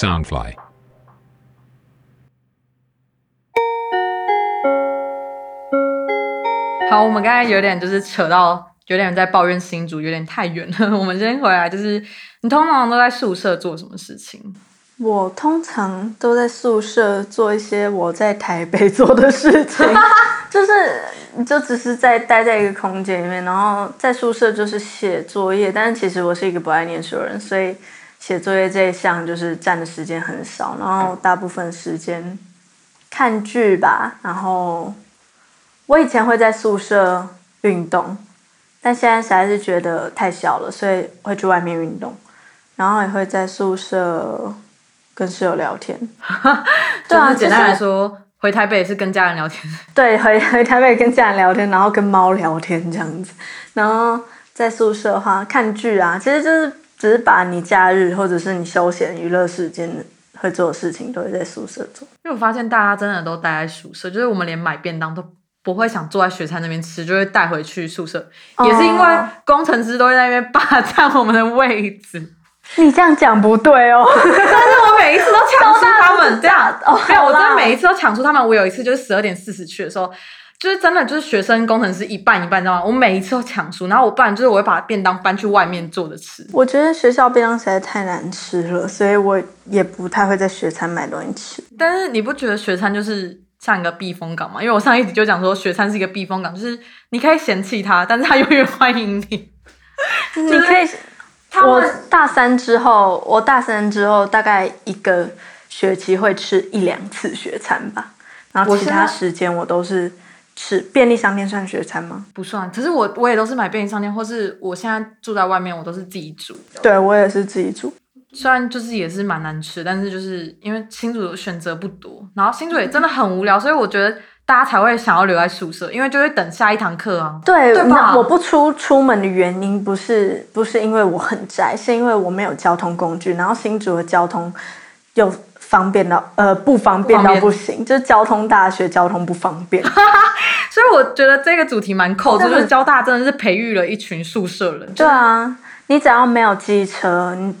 [0.00, 0.54] Soundfly。
[6.90, 10.86] 好，我们刚才有点就是扯到，有点在抱怨新竹，有点太远了。
[10.98, 12.02] 我们先回来，就是
[12.40, 14.40] 你通常都在宿舍做什么事情？
[14.96, 19.86] 我通常都在宿舍做一些我在台北做的事情，
[20.48, 20.72] 就是
[21.36, 25.70] 你就只是在待在一个空间里面，然后在宿舍就是写作业。
[25.70, 27.76] 但是其实我是一个不爱念书的人，所以
[28.20, 32.38] 写作业这一项就是占的时间很少，然后大部分时间
[33.10, 34.18] 看剧吧。
[34.22, 34.94] 然后
[35.86, 37.26] 我以前会在宿舍
[37.62, 38.16] 运动，
[38.80, 42.14] 但现在实在是觉得太小了，所以会去外面运动，
[42.76, 44.54] 然后也会在宿舍。
[45.12, 45.98] 跟室友聊天，
[47.06, 49.70] 对啊，简单来说，回台北是跟家人聊天。
[49.92, 53.34] 对，回回台北跟家人聊天，然后跟猫聊天这样子。
[53.74, 54.18] 然后
[54.54, 59.90] 在宿舍的话，看剧啊，其实就是只是把你假日或者是你休闲娱乐时间
[60.38, 62.06] 会做的事情，都会在宿舍做。
[62.24, 65.24] 因为我发现大家真的都待在宿舍，就是我们连买便当都
[65.62, 68.28] 不会想坐在学餐那边吃，就会带回去宿舍。
[68.64, 72.34] 也是因为工程师都会在那边霸占我们的位置。
[72.76, 74.34] 你这样讲不对哦， 但是
[74.86, 76.78] 我每一次都抢出他们这样，
[77.08, 78.46] 没有，我真的每一次都抢出他们。
[78.46, 80.12] 我有一次就是十二点四十去的时候，
[80.60, 82.84] 就是真的就是学生工程师一半一半，知道吗？
[82.84, 86.46] 我每一次都抢书，然后我不然就是我会把便当搬去外面坐着吃。
[86.52, 91.64] 我觉得学校便当实在太难吃了，所以我也不太会在学餐买东西吃。
[91.78, 94.62] 但是你不觉得学餐就是像一个避风港吗？
[94.62, 99.50] 因为我上一集就讲说学餐是一个避风港，就是你可以嫌弃它，但是它永远欢迎你。
[100.36, 100.86] 你可以。
[101.64, 105.28] 我大三之后，我大三之后大概一个
[105.68, 108.12] 学期会吃一两次学餐吧，
[108.52, 110.12] 然后其他时间我都是
[110.62, 112.26] 吃便利商店算学餐吗？
[112.34, 116.54] 不算，可是我我也都是买便利商店，或是我现在住在外面，我都是自己煮。
[116.82, 117.90] 对我也是自己煮，
[118.32, 124.14] 虽然就是也是蛮难吃，但是就是因为新主选择不多，然后新主也真的很无聊，所以我觉得。
[124.46, 127.40] 大家才会想要留在宿舍，因为就会等下一堂课啊。
[127.44, 134.52] 对，那我不出出门的原因不是不是因为我很宅，是因为我没有交通工具，然后新竹的交通
[135.14, 135.32] 又
[135.70, 139.80] 方便到呃不方便到不行，就是交通大学交通不方便。
[140.68, 144.92] 所以我觉得这个主题蛮扣，就是交大真的是培育了一群宿舍人。
[144.94, 147.54] 对啊，你只要没有机车，你。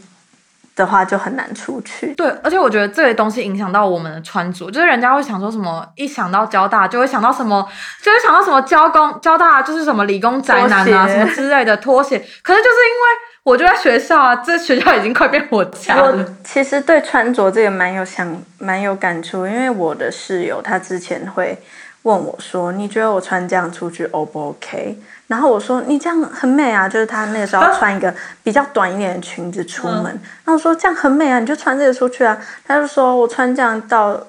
[0.76, 2.14] 的话就很难出去。
[2.14, 7.68] 对，而且我觉得这些东西影响到我们的穿着，就是人家会想说什么，一想到交大就会想到什么，
[8.00, 12.18] 就会想到什么交工交大就是什么理工宅男啊什么之类的拖鞋。
[12.42, 13.04] 可是就是因为
[13.50, 16.12] 我就在学校啊，这学校已经快变我家了。
[16.12, 21.58] 我其实对穿着这个蛮有想蛮有感触，因为我的室友他之前会
[22.02, 24.96] 问我说：“你觉得我穿这样出去 O 不 OK？”
[25.26, 32.38] 然后我说你这样很美啊，就是他那个时候穿一个比较短一点的裙子出门，然后我说这样很美啊，你就穿这个出去啊。
[32.64, 34.28] 他就说我穿这样到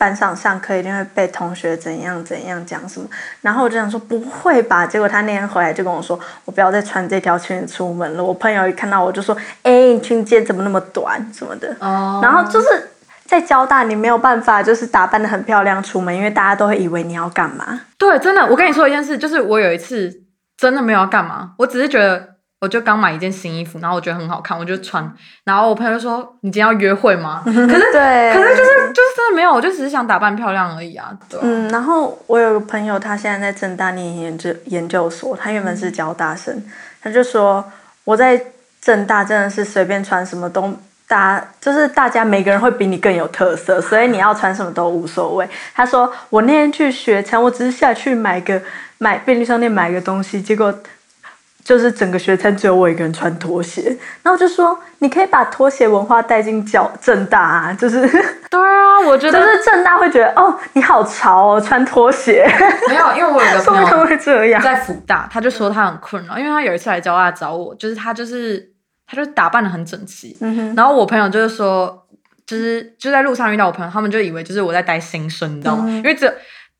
[0.00, 3.06] 班上上课一定会被同学怎样怎样讲什么，
[3.42, 8.24] 然后我就想说不会吧，结果他那天回来就跟我说我不要再穿这条裙子出门了。
[8.24, 11.76] 我朋友一看到我就说哎，你裙子怎么那么短什么的。
[11.80, 12.20] 哦。
[12.22, 12.88] 然后就是
[13.26, 17.82] 在交大你没有办法就是打扮的很漂亮出门，因为大家都会以为你要干嘛。
[17.98, 20.22] 对，真的，我跟你说一件事，就是我有一次。
[20.60, 25.10] 真的没有要干嘛，我只是觉得，我就刚买一件新衣服，然后我觉得很好看，我就穿。
[25.42, 31.10] 然后我朋友就说：“你今天要约会吗？” 可是，对，可是就是就是真的没有，我就只是想打扮漂亮而已啊。
[31.28, 36.62] 对嗯，然后我有个朋友，他现在在正大念研究研究所，他原本是交大生，
[37.02, 37.64] 他就说
[38.04, 38.40] 我在
[38.80, 40.72] 正大真的是随便穿什么都
[41.06, 45.48] 大，就是大家每个人会比你更有特色，所以你要穿什么都无所谓。
[45.74, 48.60] 他说我那天去学餐，我只是下去买个。
[49.02, 50.78] 买便利商店买个东西，结果
[51.64, 58.06] 就是整个学餐只有我一个人穿拖鞋，然后我就说你可以把拖鞋文化带进教正大啊，就是
[58.50, 58.60] 对
[59.02, 62.44] 啊，我觉得就是正大会觉得哦你好潮哦穿拖鞋，
[62.88, 68.72] 没有，因为我有个 朋友会这样，在福大，他就说他很困扰，因为他有一次来交大找我，就是他就是
[69.06, 70.36] 他就打扮的很整齐，
[70.76, 72.06] 然后我朋友就是说
[72.46, 75.88] 就是就在路上遇到我朋友，他们就以为就是我在带新生，你知道吗？
[75.88, 76.32] 因为这。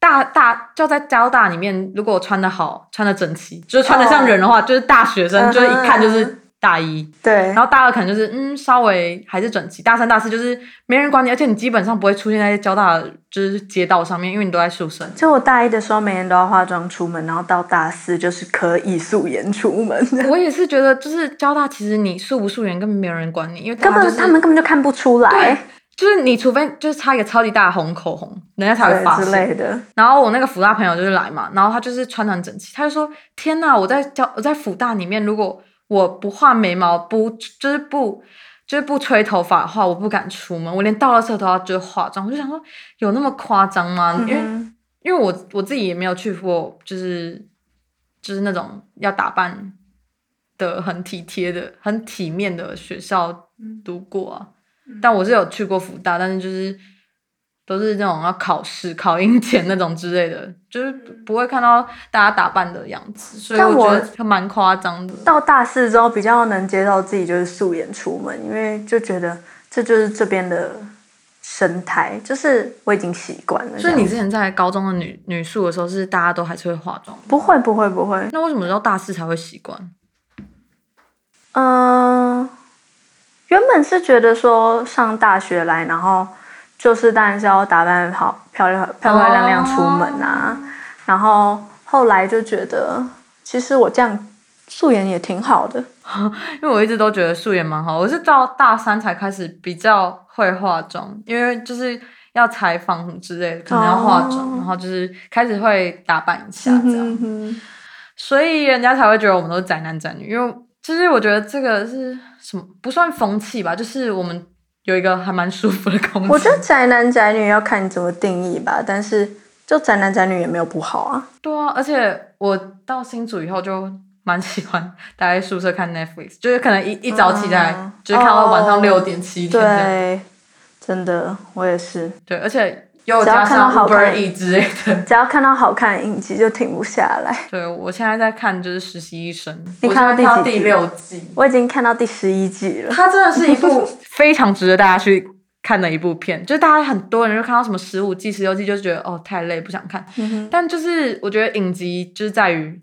[0.02, 7.02] 大大就在交大里面，如果穿的好，穿的整齐，就是穿的像人的话，就是大学生，就是一看就是大一。
[7.22, 7.32] 对。
[7.32, 9.82] 然后大二可能就是嗯，稍微还是整齐。
[9.82, 15.08] 大三、大四就是没人管你，而且你基本上不会出现在交大就是街道上面，因为你都在宿舍。
[15.16, 20.06] 就我大一的时候，每天都要化妆出门，然后到大四就是可以素颜出门。
[20.28, 25.56] 我也是觉得，就是交大其实你素不素颜根本没有人管你，因为根本他们根本就看不出来。
[25.96, 29.58] 就是你，除非就是擦一个超级大的红口红，人家才会发现。
[29.94, 33.06] 然后我那个福大朋友就是来嘛，然后他就是穿的很整齐，他就说
[33.36, 38.22] ：“天呐，我在教我在福大里面，如果我不画眉毛，不就是不
[38.64, 42.24] 就是不吹头发的话，我不敢出门，我连到了厕都要就是化妆。
[42.24, 42.62] 我就想说，
[42.98, 44.14] 有那么夸张吗？
[44.20, 44.40] 因为
[45.02, 47.44] 因为我我自己也没有去过，就是
[48.22, 49.72] 就是那种要打扮
[50.56, 53.48] 的很体贴的、很体面的学校
[53.84, 54.48] 读过啊。
[55.02, 56.78] 但我是有去过福大，但是就是。
[57.70, 60.90] 都是那种要考试、考英检那种之类的，就是
[61.24, 61.80] 不会看到
[62.10, 65.14] 大家打扮的样子，所以我觉得蛮夸张的。
[65.24, 69.38] 到大四之后，比较能接受自己就是素颜出门，因为就觉得
[69.70, 70.72] 这就是这边的
[71.42, 73.78] 生态，就是我已经习惯了。
[73.78, 77.16] 所以你之前在高中的女女宿的时候，是大家都还是会化妆？
[77.28, 78.28] 不会，不会，不会。
[78.32, 79.78] 那为什么到大四才会习惯？
[81.52, 82.50] 嗯，
[83.46, 86.26] 原本是觉得说上大学来，然后。
[86.80, 90.56] 就是当然是要打扮好、漂亮、漂漂亮亮出门啊。
[91.04, 93.04] 然后后来就觉得，
[93.44, 94.26] 其实我这样
[94.66, 95.84] 素颜也挺好的。
[96.62, 102.00] 因为我一直都觉得素颜蛮好，我是到大三才开始比较会化妆，因为就是
[102.32, 107.18] 要采访之类的，可能要化妆，然后就是开始会打扮一下这样。
[108.16, 114.46] 所以人家才会觉得我们都是宅男宅女，因为其实我觉得这个是什么不算风气吧，就是我们。
[114.84, 116.30] 有一个还蛮舒服的空间。
[116.30, 119.28] 我觉得宅男宅女要看你怎么定义吧，但是
[119.66, 121.28] 就宅男宅女也没有不好啊。
[121.40, 123.90] 对啊，而且我到新组以后就
[124.24, 129.62] 蛮喜欢待在宿舍看 Netflix，就是可能一一早起来就是看到晚上六点七点。
[129.62, 130.20] 对，
[130.80, 132.10] 真的，我也是。
[132.24, 132.86] 对，而且。
[133.04, 137.36] 只要看到好看之类的， 只要看到好看的影集就停不下来。
[137.50, 142.92] 对，我现在在看就是实习医生，你看到第第六季，我已经看到第十一季了。
[142.92, 145.26] 它真的是一部 非常值得大家去
[145.62, 150.04] 看的一部片，就是大家很多人就看到什么十五季、十六季就觉得哦太累不想看，
[150.50, 152.80] 但就是我觉得影集就是在于。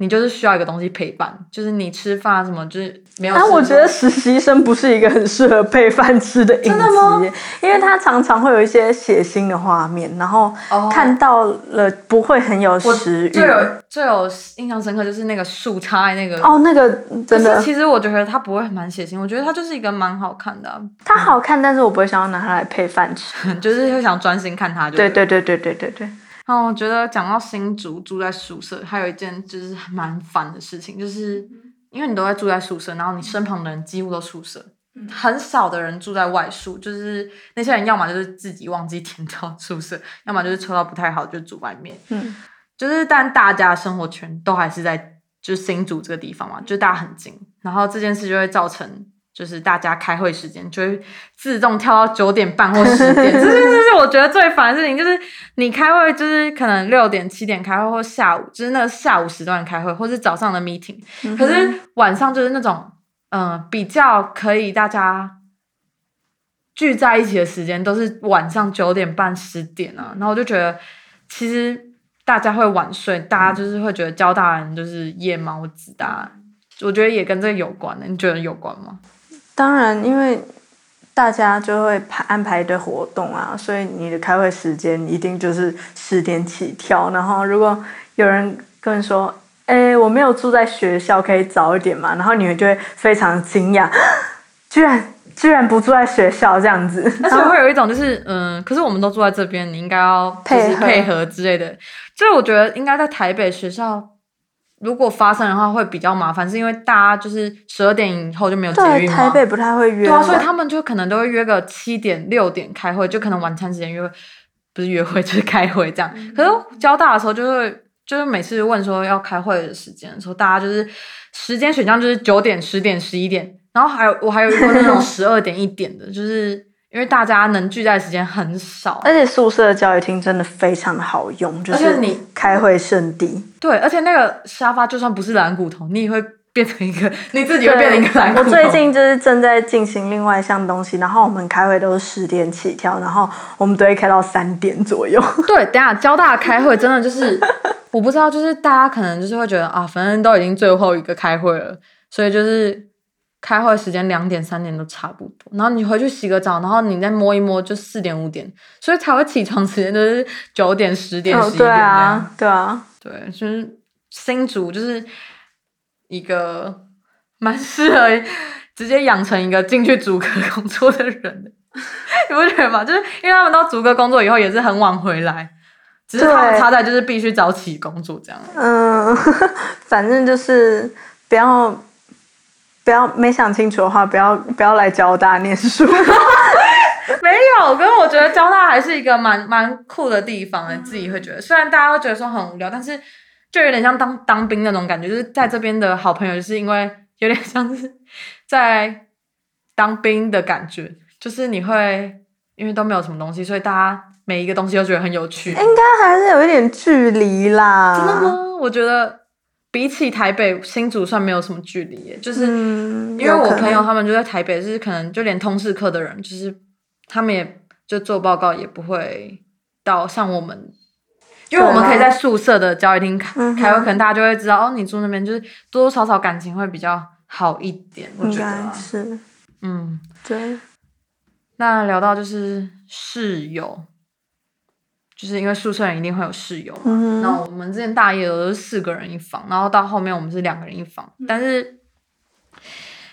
[0.00, 3.34] 你就是需要一个东西陪伴，就是你吃饭什么，就是没有。
[3.34, 10.54] 但我觉得实习生不是一个很适合配饭吃的影集，因为他常常会有一些血腥的画面，然后
[10.90, 13.30] 看到了不会很有食欲。
[13.30, 13.56] 最有
[13.88, 16.88] 最有印象深刻就是那个树插那个哦，那个
[17.26, 17.60] 真的。
[17.60, 20.80] 其实我觉得它不会蛮血腥，我觉得它就是一个蛮好看的。
[21.04, 24.88] 它好看，但是我不会想要拿它来配饭吃， 就是会想专心看它。
[24.88, 26.08] 对对对对对对对。
[26.48, 31.46] 哦，我觉得讲到新竹住在宿舍，还有一件就是蛮烦的事情，就是
[31.90, 34.64] 因为你都在住在宿舍，然后你身旁的人几乎都宿舍，
[35.10, 41.94] 很少的人住在外宿，就是那些人要么就是自己忘记填到宿舍，要么就是抽到不太好就住外面。
[42.08, 42.34] 嗯，
[42.78, 49.06] 就是但大家生活圈都还是在就是新竹这个地方嘛，就大家很近，然后这件事就会造成。
[49.38, 51.00] 就是大家开会时间就会
[51.36, 54.98] 自动跳到九点半或十点， 这是这是我觉得最烦的事情。
[54.98, 55.16] 就是
[55.54, 60.98] 你开会，就是可能六点七点开会，或下午就是那个下午时段开会，或是早上的 meeting。
[61.36, 62.90] 可是晚上就是那种
[63.28, 65.36] 嗯比较可以大家
[66.74, 70.16] 聚在一起的时间，都是晚上九点半十点啊。
[70.18, 70.76] 然后我就觉得
[71.28, 71.80] 其实
[72.24, 76.28] 大家会晚睡，大家就是会觉得交大人就是夜猫子的。
[76.80, 78.98] 我觉得也跟这个有关的，你觉得有关吗？
[79.58, 80.40] 当然，因为
[81.12, 87.10] 大家就会排安排一堆活动啊，所以你的开会时间一定就是十点起跳。
[87.10, 87.76] 然后，如果
[88.14, 89.34] 有人跟你说
[89.66, 93.90] ：“哎，我没有住在学校，可以早一点嘛？”然后你们就会非常惊讶，
[94.70, 97.02] 居然居然不住在学校这样子。
[97.24, 101.76] 而且会有一种就是，嗯，可是我们都住在这边，你应该要配合配合之类的。
[102.14, 104.08] 就是我觉得应该在台北学校。
[104.80, 109.16] 如果发生的话会比较麻烦，是因为大家就是十二点以后就没有捷运嘛。
[109.16, 110.06] 台北不太会约。
[110.06, 114.10] 对啊，所以他们就可能都会约个七点六点开会，就可能晚餐时间约会，
[114.72, 116.12] 不是约会就是开会这样。
[116.36, 120.88] 可是交大的时候就会，就是每次问说要开会的时间的时候，大家就是
[121.32, 126.68] 时间选项就是九点、十点、十一点，然后还有我还有一个那种十二点一点的，就是。
[126.90, 133.44] 因为大家能聚在的时间很少，而且宿舍的教育厅真的非常的好用，就是你开会圣地。
[133.60, 138.46] 对，而且那个沙发就算不是蓝骨头，你也会变成一个，你自己会变成一个蓝骨头。
[138.46, 143.28] 我最近就是正在进行另外一项东西，然后我们开会都是十点起跳，然后
[143.58, 145.22] 我们都会开到三点左右。
[145.46, 147.38] 对，等下交大开会真的就是，
[147.92, 151.76] 我不知道，就是大家可能就是会觉得啊，反正都已经最后一个开会了，
[152.10, 152.87] 所以就是。
[153.40, 163.78] 开会时间两点三点都差不多，然后你回去洗个澡，然后你再摸一摸就四点五点，所以才会起床时间都是九点十点十一点对啊，对啊，对，就是
[164.10, 165.04] 新竹就是
[166.08, 166.86] 一个
[167.38, 168.08] 蛮适合
[168.74, 171.52] 直接养成一个进去主科工作的人，
[172.28, 172.84] 你不觉得吗？
[172.84, 175.48] 就是因为他们到主科工作以后也是很晚回来，
[176.08, 178.40] 只是他们差在就是必须早起工作这样。
[178.56, 179.16] 嗯，
[179.86, 180.92] 反正就是
[181.28, 181.80] 不要。
[182.88, 185.84] 不不要没想清楚的话，不要不要来交大念书。
[187.22, 187.30] 没
[187.60, 192.98] 有，可是我觉得交大还是一个蛮蛮酷的地方自己会觉得，虽然大家会觉得说很无聊，但是
[193.52, 197.92] 就有点像当当兵那种感觉，就是在这边的好朋友，就是因为有点像是
[198.48, 199.02] 在
[199.76, 200.90] 当兵的感觉，
[201.20, 202.14] 就是你会
[202.56, 205.50] 因为都没有什么东西，所以大家每一个东西都觉得很有趣。
[205.50, 207.98] 应该还是有一点距离啦。
[207.98, 208.34] 真的吗？
[208.62, 209.17] 我觉得
[209.70, 216.62] 比起台北新竹算没有什么距离，就是因为我朋友他们就在台北，就是可能就连通识课的人，就是。
[217.10, 219.42] 他们也就做报告，也不会
[219.82, 220.70] 到像我们，
[221.48, 228.10] 因为我们可以在宿舍的交易厅开开会，可能大家就会知道哦，你住那边就是多多少少感情会比较好一点。
[228.18, 229.18] 我觉得是，
[229.62, 230.58] 嗯，对。
[231.56, 233.82] 那聊到就是室友，
[235.18, 237.20] 就是因为宿舍人一定会有室友嘛。
[237.22, 241.74] 那我们之前大一的都是四个人一房，然后到后面我们是两个人一房，但是。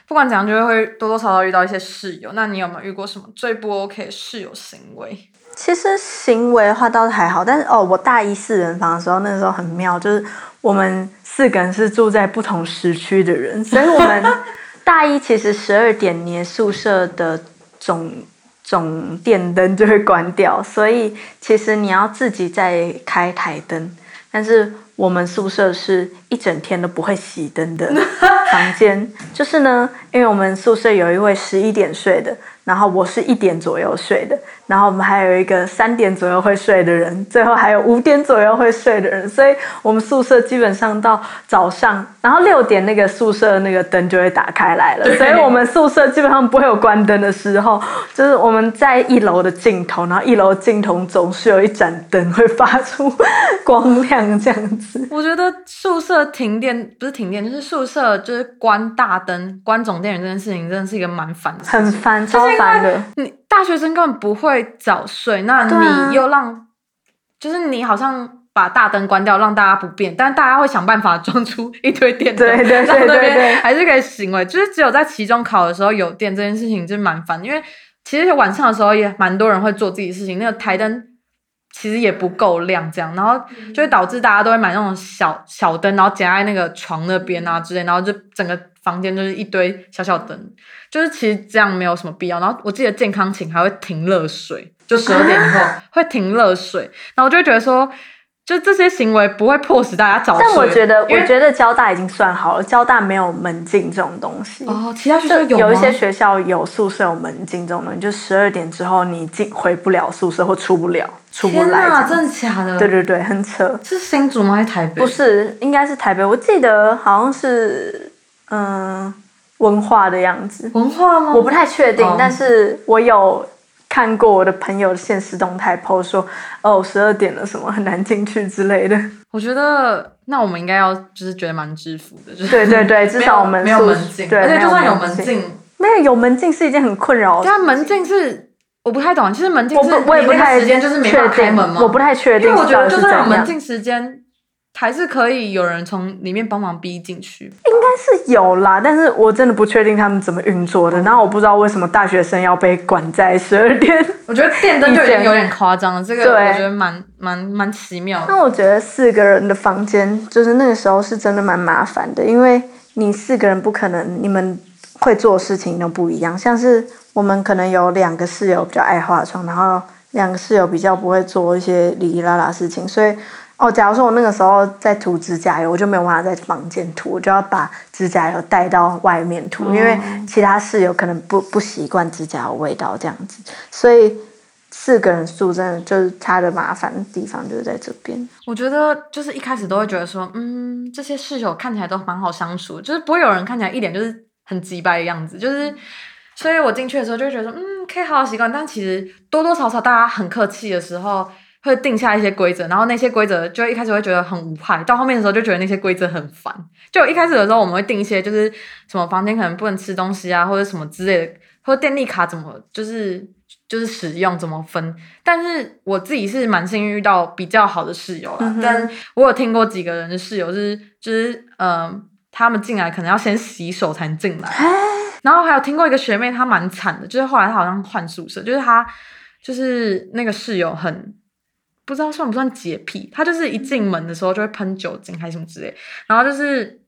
[0.08, 2.30] 不管怎样，就会多多少少遇到一些室友。
[2.34, 5.18] 那你有没有遇过什么最不 OK 的室友行为？
[5.56, 10.24] 其实行为的话倒是还好，但是哦，我大一四人房的时候，那个时候很妙，就是
[10.62, 14.24] 我们四个人是住在不同时区的人，所以我们
[14.86, 17.42] 大一其实十二点你宿舍的
[17.80, 18.14] 总
[18.66, 23.96] 总电灯就会关掉，所以其实你要自己再开台灯，
[24.30, 24.74] 但是。
[24.98, 27.94] 我们宿舍是一整天都不会熄灯的
[28.50, 32.34] 房间，就是呢，因为我们宿舍有一位十一点睡的。
[32.64, 47.82] 然后我是一点左右睡的，然后我们还有一个三点左右会睡的人，最后还有五点左右会睡的人，所以我们宿舍基本上到早上，然后六点那个宿舍那个灯就会打开来了，所以我们宿舍基本上不会有关灯的时候，
[48.14, 53.12] 就是我们在一楼的尽头，然后一楼尽头总是有一盏灯会发出
[53.64, 55.08] 光亮这样子。
[55.12, 62.46] 我觉得宿舍停电不是停电，就是宿舍就是关大灯、关总电源这件事情，真的是一个蛮烦的，很烦，超。
[63.16, 66.68] 你大学生根本不会早睡，那你又让，
[67.40, 74.44] 就是你好像把大灯关掉，让大家不便，但大家会想办法装出一堆电灯，对对对对对，还是可以行为。
[74.44, 77.64] 就是只有在期中考的时候有电这件事情就蛮烦，因为
[78.04, 81.08] 其实晚上的时候也蛮多人会做自己的事情，那个台灯
[81.78, 83.38] 其实也不够亮，这样，然后
[83.74, 88.60] 就会导致大家都会买那种小小灯，然后夹在那个床那边啊之类，然后就整个。
[88.86, 90.40] 房间就是一堆小小灯，
[90.92, 92.40] 就是其实这样没有什么必要。
[92.40, 96.84] 然后我记得健康寝还会停热水，就十二点以后 会停热水。
[97.16, 97.92] 然后我就觉得说，
[98.46, 100.46] 就这些行为不会迫使大家早睡。
[100.46, 104.64] 但我觉得，我觉得交大已经算好了，交大没有门禁这种东西。
[104.66, 112.06] 哦，其他学校有有一些学校有宿舍有门禁这种东西，就十二点之后你进回不了宿舍或出不了，出不来。
[112.08, 112.78] 真的假的？
[112.78, 113.80] 对对对，很扯。
[113.84, 114.56] 是新竹吗？
[114.56, 115.02] 还是台北？
[115.02, 116.24] 不是，应该是台北。
[116.24, 118.12] 我记得好像是。
[118.52, 119.12] 嗯，
[119.58, 121.34] 文化的样子，文化吗？
[121.34, 123.44] 我不太确定，但是我有
[123.96, 126.28] 看过我的朋友的现实动态 po 说，
[126.62, 129.02] 哦，十二点了，什么很难进去之类的。
[129.32, 135.42] 我觉得那我们应该要就是觉得蛮知福的，就是对对对， 至少我们没有门禁，对，而且就算有门禁，
[135.78, 137.42] 没有有门禁是一件很困扰。
[137.46, 138.50] 但门禁是
[138.84, 141.80] 我不太懂，其实门禁是我也不太时间就是没法开门吗？
[141.82, 144.25] 我不太确定，因为我觉得就算有门禁时间。
[144.78, 151.02] 还是可以有人从里面帮忙逼进去，应该是有啦，但是我真的不确定他们怎么运作的。
[151.02, 154.06] 然后我不知道为什么大学生要被管在十二点。
[154.28, 158.22] 我觉得电灯就已经有点夸张了，这个我觉得蛮蛮蛮奇妙。
[158.28, 162.62] 那我觉得四个人的房间，就是那个时候是真的蛮麻烦的，因为
[162.96, 164.60] 你四个人不可能，你们
[165.00, 166.38] 会做事情都不一样。
[166.38, 173.16] 像是我们可能有两个室友比较爱化妆，然后两个室友比较不会做一些哩哩啦啦事情，所以。
[173.58, 179.98] 哦，假如说我那个时候在涂指甲油，我就没有办法在房间涂，我就要把指甲油带到外面涂，因为
[180.28, 184.14] 其他室友可能不不习惯指甲油味道这样子，所以
[184.72, 188.28] 四个人住真的就是他的麻烦的地方就是在这边。
[188.46, 195.74] 我觉得就是一开始都会觉得说，嗯，这些室友看起来都蛮好相处，就是不会有人看起来一脸就是很急白的样子，就是，
[196.36, 201.32] 所以我进去的时候就会觉得说，嗯，可以好好习惯，但其实多多少少大家很客气的时候。
[201.66, 206.54] 会定下一些规则，然后那些规则就一开始会觉得很无害，到后面的时候就觉得那些规则很烦。
[206.92, 208.48] 就一开始的时候，我们会定一些，就是
[208.88, 213.28] 什么房间可能不能吃东西啊，或者什么之类的，或者电力卡怎么就是
[213.68, 214.96] 就是使用怎么分。
[215.24, 224.50] 但是我自己是蛮幸运遇到比较好的室友了，但我有听过几个人的室友是就是嗯，他们进来可能要先洗手才能进来，
[225.24, 228.86] 然后还有听过一个学妹，她蛮惨的，就是后来她好像换宿舍，就是她
[229.44, 231.16] 就是那个室友很。
[231.86, 235.74] 不知道算不算洁癖，他就是一进门的时候就会喷酒精还是什么之类，
[236.08, 236.82] 然后就是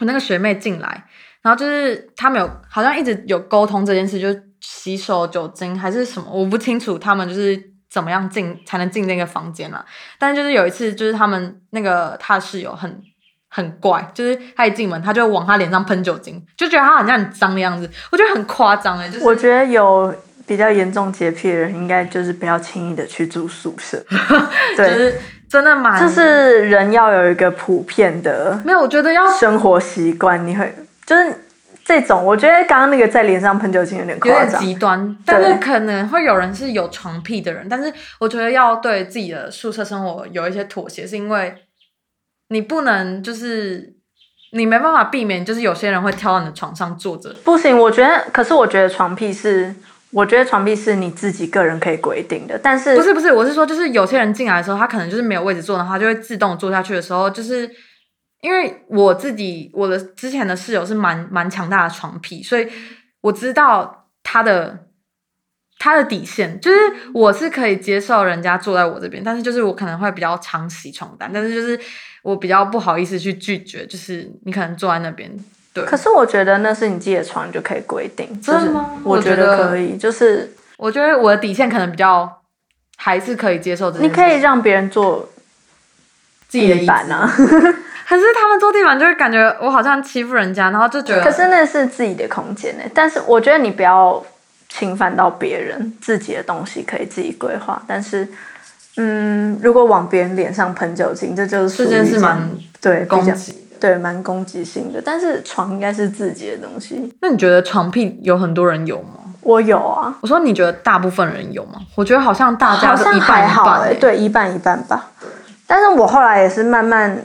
[0.00, 1.04] 我那个学妹进来，
[1.42, 9.84] 然后就是他们有好像一直有沟通这件事，就是洗手酒精还是什么，我不清楚他们就是怎么样进才能进那个房间了。
[10.18, 13.02] 但是就是有一次，就是他们那个他室友很
[13.48, 19.10] 很怪，就是他一进门他就往他脸上喷酒精，就觉得他好像很脏的样子，我觉得很夸张哎。
[19.22, 20.14] 我觉得有
[20.48, 24.02] 比较严重洁癖的人，应该就是不要轻易的去住宿舍。
[24.76, 25.14] 对。
[25.48, 30.70] 真的蛮，就是人要有一个普遍的，没有，我觉得要生活习惯，你会
[31.06, 31.34] 就是
[31.82, 37.90] 这种，我觉得刚刚那个在脸上喷酒精有点夸张，极端，但是可能会有人是有床癖的人，但是
[38.20, 41.54] 我觉得要对自己的宿舍生活有一些妥协，是因为
[42.50, 43.94] 你不能就是
[44.52, 49.74] 你没办法避免，就是有些人会挑到你的床上坐着，不行，我觉得，可是我觉得床癖是。
[50.10, 57.70] 我觉得床壁是你自己个人可以规定的，但是不是不是，我是说，就是有些人进来的时候，他可能就是没有位置坐的话，就会自动坐下去的时候，就是
[58.40, 62.66] 因为我自己我的之前的室友是蛮蛮强大的床癖，所以
[63.20, 64.86] 我知道他的
[65.78, 66.78] 他的底线，就是
[67.12, 71.78] 我是可以接受人家坐在我这边，但是就是我可能会比较常洗床单，但是就是
[72.22, 75.30] 我比较不好意思去拒绝，就是你可能坐在那边。
[75.84, 78.90] 可是我觉得那是你自己的床就可以规定，真的吗？
[79.04, 82.40] 我觉得可以，就是我觉得我的底线可能比较
[82.96, 84.00] 还是可以接受的。
[84.00, 85.28] 你可以让别人坐
[86.48, 87.28] 自己的地板啊，
[88.08, 91.22] 可是他们坐地板就会感觉我好像欺负人家，然后就觉得。
[91.22, 94.24] 可是那是自己的空间呢，但是我觉得你不要
[94.68, 97.82] 侵犯到别人自己的东西，可以自己规划。
[97.86, 98.26] 但是，
[98.96, 103.67] 嗯，如果往别人脸上喷酒精，这就是这件事蛮对攻击。
[103.80, 107.14] 对，蛮攻击性的，但是床应该是自己的东西。
[107.20, 109.14] 那你觉得床癖有很多人有吗？
[109.42, 110.14] 我有啊。
[110.20, 111.80] 我说你觉得大部分人有吗？
[111.94, 115.10] 我觉得好像大家好像还好哎，对，一半一半吧。
[115.66, 117.18] 但是我后来也是慢慢，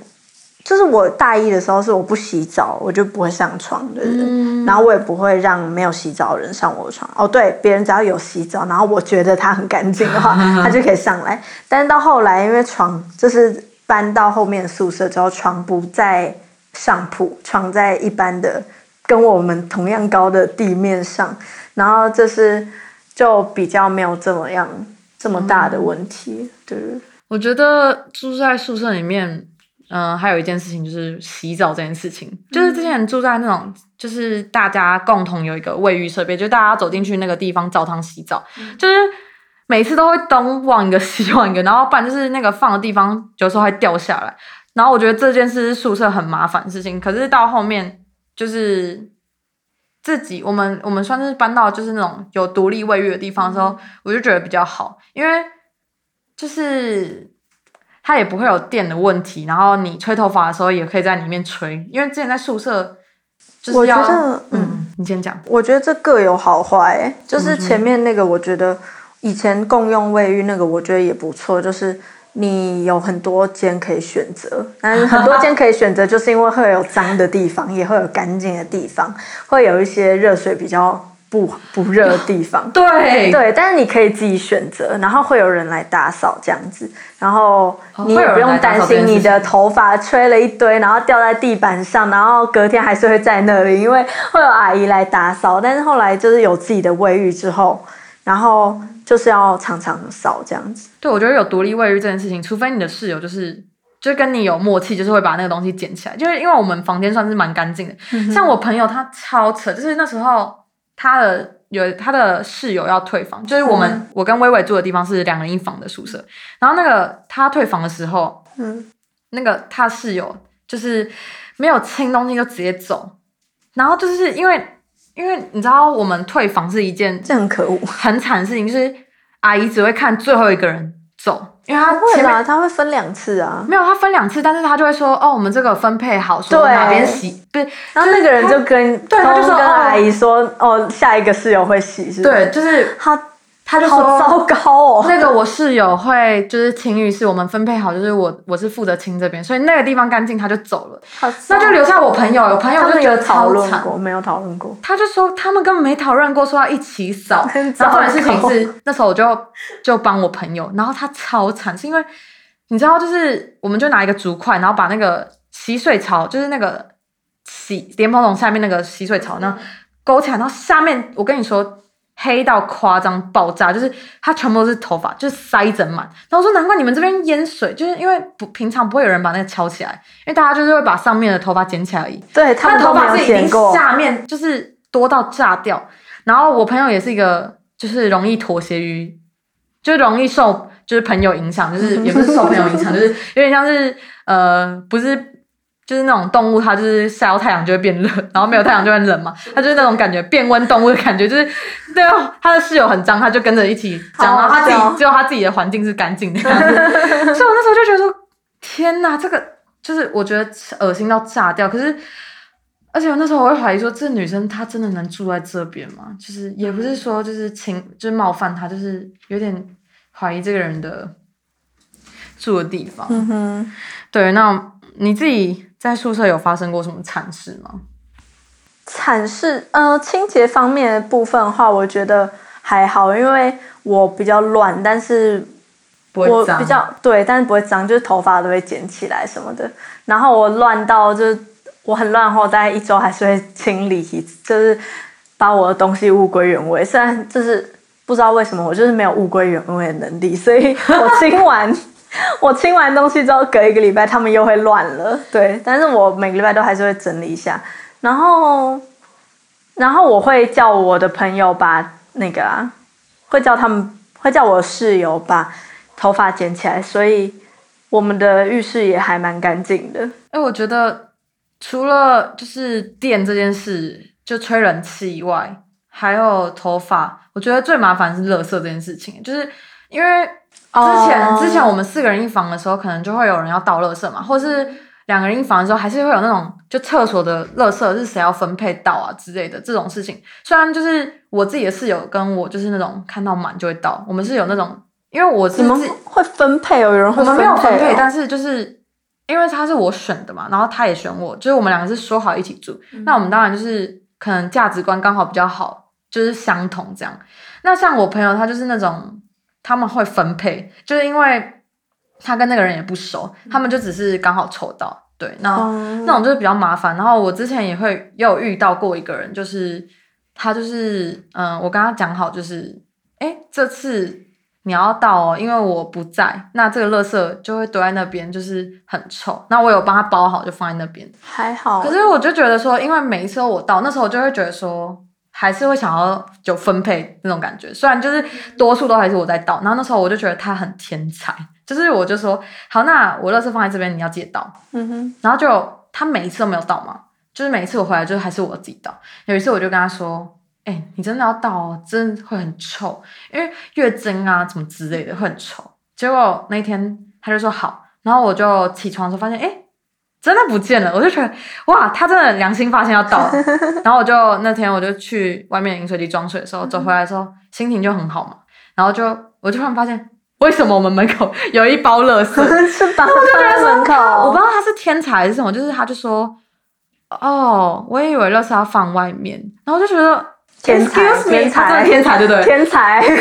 [0.63, 7.09] 就是我大一的时候是我不洗澡，我就不会上床的人，然后我也不会让没有洗澡的人上我的床。
[7.15, 11.41] 哦，对，别人只要有洗澡，然后我觉得他很干净的话， 他就可以上来。
[11.67, 16.33] 但是到后来，因为床就是搬到后面宿舍之后，床不在。
[16.73, 18.63] 上铺床在一般的
[19.05, 21.37] 跟我们同样高的地面上，
[21.75, 22.67] 然后这是
[23.13, 24.67] 就比较没有这么样
[25.17, 26.49] 这么大的问题。
[26.65, 26.77] 对，
[27.27, 29.45] 我觉得住在宿舍里面，
[29.89, 38.43] 嗯，还有一件事情就是洗澡这件事情，就是之前住在那种就是大家共同有一个卫浴设备，就大家走进去那个地方澡堂洗澡，
[38.79, 38.95] 就是
[39.67, 44.35] 每次都会东忘一个西忘一个，然后不然就是那个放的地方有时候会掉下来。
[44.73, 48.03] 然后我觉得这件事是宿舍很麻烦的事情，可是到后面
[48.35, 49.11] 就是
[50.01, 55.45] 自己我们我们算是搬到就是那种有独立卫浴的地方的时候，我就觉得比较好，因为
[56.35, 57.29] 就是
[58.01, 62.97] 它也不会有电的问题，然后你吹头发的时候也可以在里面吹，因为之前在宿舍
[63.61, 64.01] 就是要
[64.49, 68.75] 嗯，你先讲，我觉得这各有好坏，就是前面那个我觉得
[69.21, 72.01] 以前共用卫浴那个我觉得也不错，就是。
[72.33, 79.13] 你有很多间可以选择，但是很多间可以选择，就是因为会有脏的地方，也会有干净的地方，
[79.47, 82.69] 会有一些热水比较不不热的地方。
[82.73, 95.61] 对对，但是你可以自己选择，然后会有人来打扫这样子，然后你也不用担心你的头发吹了一堆，然后掉在地板上，然后隔天还是会在那里，因为 会有阿姨来打扫。
[95.61, 97.85] 但是后来就是有自己的卫浴之后，
[98.23, 98.81] 然后。
[99.05, 100.89] 就是要常常扫这样子。
[101.01, 103.61] 对，我觉得有独立卫浴这件事情，除非你的室友就是
[103.99, 106.15] 就跟你有默契，就是会把那个东西捡起来。
[106.15, 110.55] 就是因为我们房间算是蛮干净的，像我朋友他超扯，就是那时候
[110.95, 116.23] 他的有他的室友要退房，就是我们我跟微微住的地方是两人一房的宿舍，
[116.59, 118.89] 然后那个他退房的时候，嗯，
[119.31, 120.33] 那个他室友
[120.65, 121.11] 就是
[121.57, 123.17] 没有清东西就直接走，
[123.73, 124.69] 然后就是因为。
[125.15, 128.93] 因为你知道，我们退房是一件这很可恶、很惨的事情，就是
[129.41, 143.19] 阿姨只会看最后一个人走，因为她会啊，他会分两次啊，没有，她分两次，但是她就会说，哦，我们这个分配好，说哪边洗，不是，然后那个人就跟，对，他就跟阿姨说，哦，下一个室友会洗，是对，就是他。
[143.73, 151.01] 他就说：“糟糕哦， 那个我室友会就是清浴室，我们分配好，就是我我是负责清这边，所以那个地方干净，他就走了。
[151.49, 154.77] 那就留下我朋友，有朋友就觉得讨论过，没有讨论过。
[154.83, 157.49] 他就说他们根本没讨论过，说要一起扫。
[157.79, 159.25] 然后这件事情是那时候我就
[159.83, 162.05] 就帮我朋友，然后他超惨，是因为
[162.67, 166.85] 你知道，就是我们就拿一个竹筷，然后把那个洗水槽，就是那个
[167.45, 169.57] 洗莲蓬桶下面那个洗水槽呢
[170.03, 171.79] 勾起来，然后下面我跟你说。”
[172.23, 176.09] 黑到夸张爆炸，就是它全部都是头发，就是塞整满。
[176.29, 179.91] 然后我说难怪你们这边淹水，就是因为不平常不会有人把那个敲起来，
[180.25, 182.23] 因为大家就是会把上面的头发捡起来而已。
[182.33, 185.85] 对，他的头发是已经下面就是多到炸掉。
[186.23, 189.19] 然后我朋友也是一个，就是容易妥协于，
[189.81, 193.93] 就容易受就是朋友影响，就是也不是受朋友影响，就是有点像是
[194.25, 195.32] 呃不是。
[195.85, 199.33] 就是那种动物，它就是晒到太阳就会变热，然后没有太阳就会冷嘛。
[199.53, 201.45] 它就是那种感觉变温动物的感觉，就是
[201.93, 206.65] 对哦，他的室友很脏，他就跟着一起脏，然后他自己只有他自己的环境是干净的样子。
[207.35, 208.15] 所以我那时候就觉得说，
[208.61, 209.43] 天哪，这个
[209.81, 211.67] 就是我觉得恶心到炸掉。
[211.67, 211.93] 可是，
[212.93, 216.15] 而且我那时候我会怀疑说，这女生她真的能住在这边吗？
[216.17, 219.53] 就是也不是说就是情就是冒犯她，就是有点
[220.11, 221.13] 怀疑这个人的
[222.39, 223.05] 住的地方。
[223.09, 223.71] 嗯哼，
[224.09, 225.67] 对，那你自己。
[225.83, 227.71] 在宿舍有发生过什么惨事吗？
[228.85, 232.29] 惨事，呃，清洁方面的部分的话，我觉得
[232.61, 235.45] 还好，因为我比较乱，但是
[236.13, 239.69] 我比较对，但是不会脏，就是头发都会捡起来什么的。
[240.05, 241.37] 然后我乱到就是
[241.83, 244.01] 我很乱后，大概一周还是会清理，
[244.45, 244.79] 就是
[245.37, 246.85] 把我的东西物归原位。
[246.85, 247.73] 虽然就是
[248.05, 251.75] 不知道为什么，我就是没有物归原位的能力，所以我清完。
[252.39, 255.59] 我清完东西之后，隔一个礼拜他们又会乱了，对。
[255.63, 257.59] 但是我每个礼拜都还是会整理一下，
[258.01, 258.79] 然后，
[259.75, 262.71] 然后我会叫我的朋友把那个啊，
[263.29, 265.51] 会叫他们，会叫我室友把
[265.97, 267.33] 头发剪起来，所以
[267.89, 270.07] 我们的浴室也还蛮干净的。
[270.29, 271.09] 哎，我觉得
[271.59, 279.49] 除了就是电这件事，就吹冷气以外，还有头发，我觉得最麻烦是垃圾这件事情，就是
[279.89, 280.29] 因为。
[280.73, 284.67] 之前之前我们四个人一房的时候，可能就会有人要倒垃圾嘛，或是
[285.05, 290.19] 两个人一房的时候，还是会有那种就厕所的垃圾是谁要分配倒啊之类的这种事情。
[290.43, 294.75] 虽然就是我自己的室友跟我就是那种看到满就会倒，我们是有那种，
[295.11, 298.81] 因为我是自己会分配哦，有人会我们没有分配，但是就是
[299.27, 307.19] 因为他是我选的嘛，然后他也选我，就是我们两个是说好一起住，那我们当然就是可能价值观刚好比较好，就是相同这样。
[307.61, 309.19] 那像我朋友他就是那种。
[309.63, 311.53] 他们会分配，就是因为
[312.19, 315.57] 他跟那个人也不熟，他们就只是刚好抽到，对，那
[316.05, 316.97] 那种就是比较麻烦。
[316.97, 319.87] 然后我之前也会有遇到过一个人，就是
[320.35, 322.83] 他就是嗯，我跟他讲好，就是
[323.19, 324.25] 哎，这次
[324.63, 329.45] 你要到哦，因为我不在，那这个垃圾就会堆在那边，就是很臭。
[329.49, 331.81] 那我有帮他包好，就放在那边，还好。
[331.81, 335.05] 可是我就觉得说，因为每一次我到，那时候我就会觉得说。
[335.43, 338.23] 还是会想要就分配那种感觉，虽然就是
[338.57, 341.35] 多数都还是我在倒，然后那时候我就觉得他很天才，
[341.67, 344.53] 就是我就说好，那我垃圾放在这边，你要记得倒。
[344.71, 345.15] 嗯哼。
[345.19, 346.97] 然后就他每一次都没有倒嘛，
[347.33, 348.97] 就是每一次我回来就还是我自己倒。
[349.25, 353.03] 有一次我就跟他说，哎，你真的要倒哦，真的会很臭，
[353.33, 355.61] 因为月经啊什么之类的会很臭。
[355.97, 359.62] 结果那天他就说好，然后我就起床的时候发现，哎。
[360.23, 361.29] 真的不见了，我就觉得
[361.65, 363.29] 哇，他真的良心发现要倒。
[363.83, 368.37] 然后我就那天我就去外面饮水机装水的时候，走回来的时候心情就很好嘛。
[368.73, 369.03] 然后就
[369.41, 370.09] 我就突然发现，
[370.39, 372.35] 为什么我们门口有一包垃圾？
[372.71, 373.93] 是放在门口？
[373.93, 376.33] 我不知道他是天才还是什么，就是他就说，
[377.09, 379.43] 哦，我也以为垃圾要放外面。
[379.65, 380.25] 然后我就觉得
[380.61, 382.41] 天才，天才，天才，对不对？
[382.45, 383.17] 天才，天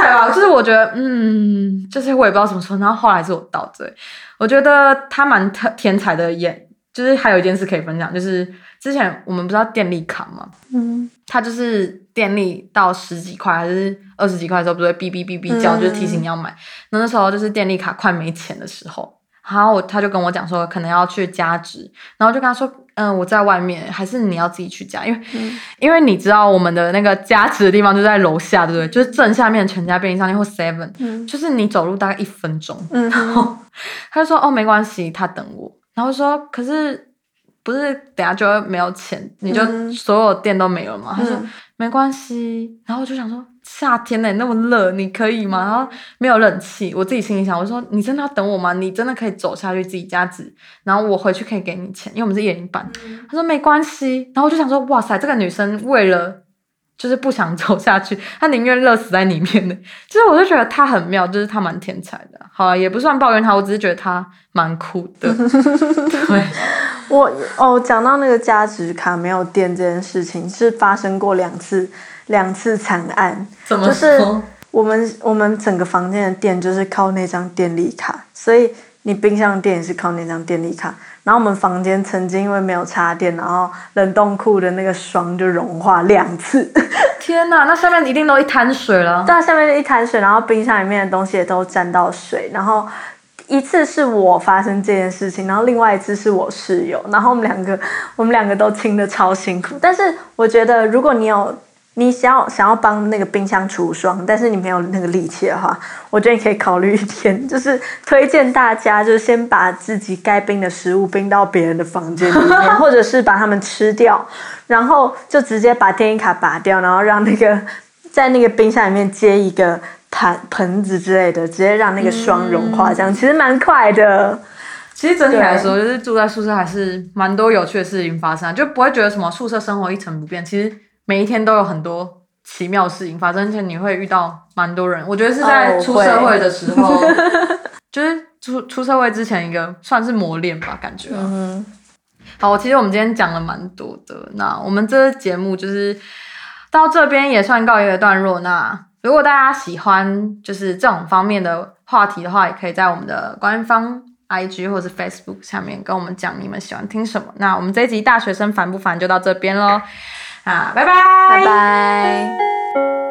[0.00, 0.30] 才吧。
[0.30, 2.76] 就是我觉得，嗯，就是我也不知道怎么说。
[2.76, 3.92] 然后后来是我倒对。
[4.38, 8.46] 我觉得他蛮特天才的，演就是还有一件事可以分享，就是
[8.80, 10.48] 之前我们不知道电力卡吗？
[10.72, 16.54] 嗯，他就是电力到十几块还是二十几块的时候，不是会哔哔哔哔叫，就是提醒你要买。
[16.90, 19.15] 那那时候就是电力卡快没钱的时候，
[19.48, 22.70] 然后我他就跟我讲说，可能要去加值，然后就跟他说。
[22.98, 25.04] 嗯，我在外面，还是你要自己去加？
[25.04, 25.20] 因为，
[25.80, 28.88] 因为你知道我们的那个加值的地方就在楼下，对不对？
[28.88, 32.74] 就是正下面全家便利商店或 Seven，就是你走路大概一分钟。
[32.90, 33.54] 然后
[34.10, 37.12] 他就说：“哦，没关系，他等我。”然后说：“可是
[37.62, 41.36] 不是等下就会没有钱，你就所有店都没了吗？”他说
[41.76, 43.44] ：“没关系。”然后我就想说。
[43.68, 45.58] 夏天呢，那么热，你可以吗？
[45.58, 48.72] 然后没有冷气，我自己心里想，我说你真的要等我吗？
[48.72, 52.88] 你真的可以走下去自己家纸，然后我回去可以给你钱，因为我们是夜龄班。
[53.28, 56.42] 他说没关系，然后我就想说，哇塞，这个女生为了
[56.96, 59.74] 就是不想走下去，她宁愿热死在里面的。
[60.08, 62.40] 其实 我就觉得她很妙，就是她蛮天才的。
[62.52, 65.28] 好，也不算抱怨她，我只是觉得她蛮酷的。
[65.34, 66.42] 对，
[67.08, 71.88] 我哦，讲到那个加值卡没有电这件事情，是发生过两次。
[72.26, 74.20] 两次惨案，就是
[74.72, 78.68] 我们我们整个房间的电就是靠那张电力卡，所以
[79.02, 80.92] 你冰箱电也是靠那张电力卡。
[81.22, 86.68] 然后我们房间曾经因为没有插电，然后冷冻库的那个霜就融化两次。
[87.20, 89.22] 天哪，那下面一定都一滩水了。
[89.24, 92.84] 对，下面一滩水，然后冰箱里面的东西也都沾到水，然后
[93.48, 97.78] 一次是我发生这件事情，然后另外一次是我室友，然后我们两个
[98.16, 99.76] 我们两个都清的超辛苦。
[99.80, 100.02] 但是
[100.34, 101.56] 我觉得如果你有。
[101.98, 105.74] 你想要想要帮那个冰箱除霜，但是你没有那个力气的话，
[106.10, 114.22] 我觉得你可以考虑一天，就是推荐大家，就是先把自己该冰的食物冰到别人的房间里面，或者是把它们吃掉，
[114.66, 117.58] 然后就直接把电影卡拔掉，然后让那个
[118.12, 119.80] 在那个冰箱里面接一个
[120.16, 124.38] 盘盆子之类的，直接让那个霜融化，这样其实蛮快的。
[124.94, 130.42] 其实整体来说，就是住在宿舍还是蛮多有趣的事情发生，就不会觉得什么宿舍生活一成不变。
[130.44, 130.74] 其实。
[131.08, 135.06] 每一天都有很多奇妙事情发生，而且你会遇到蛮多人。
[135.06, 137.00] 我觉得是在出社会的时候，
[137.92, 141.10] 就是出出社会之前一个算是磨练吧，感觉。
[141.12, 141.64] 嗯。
[142.40, 145.96] 好，其实我们今天讲了蛮多的，那我们这节目就是
[146.72, 148.40] 到这边也算告一个段落。
[148.40, 148.76] 那
[149.06, 157.28] 如果大家喜欢就是这种方面的话题的话，也可以在我们的官方 IG 或是 Facebook 下面跟我们讲你们喜欢听什么。
[157.36, 159.80] 那我们这一集大学生烦不烦就到这边喽。
[160.42, 160.92] 啊，拜拜，
[161.30, 163.05] 拜拜。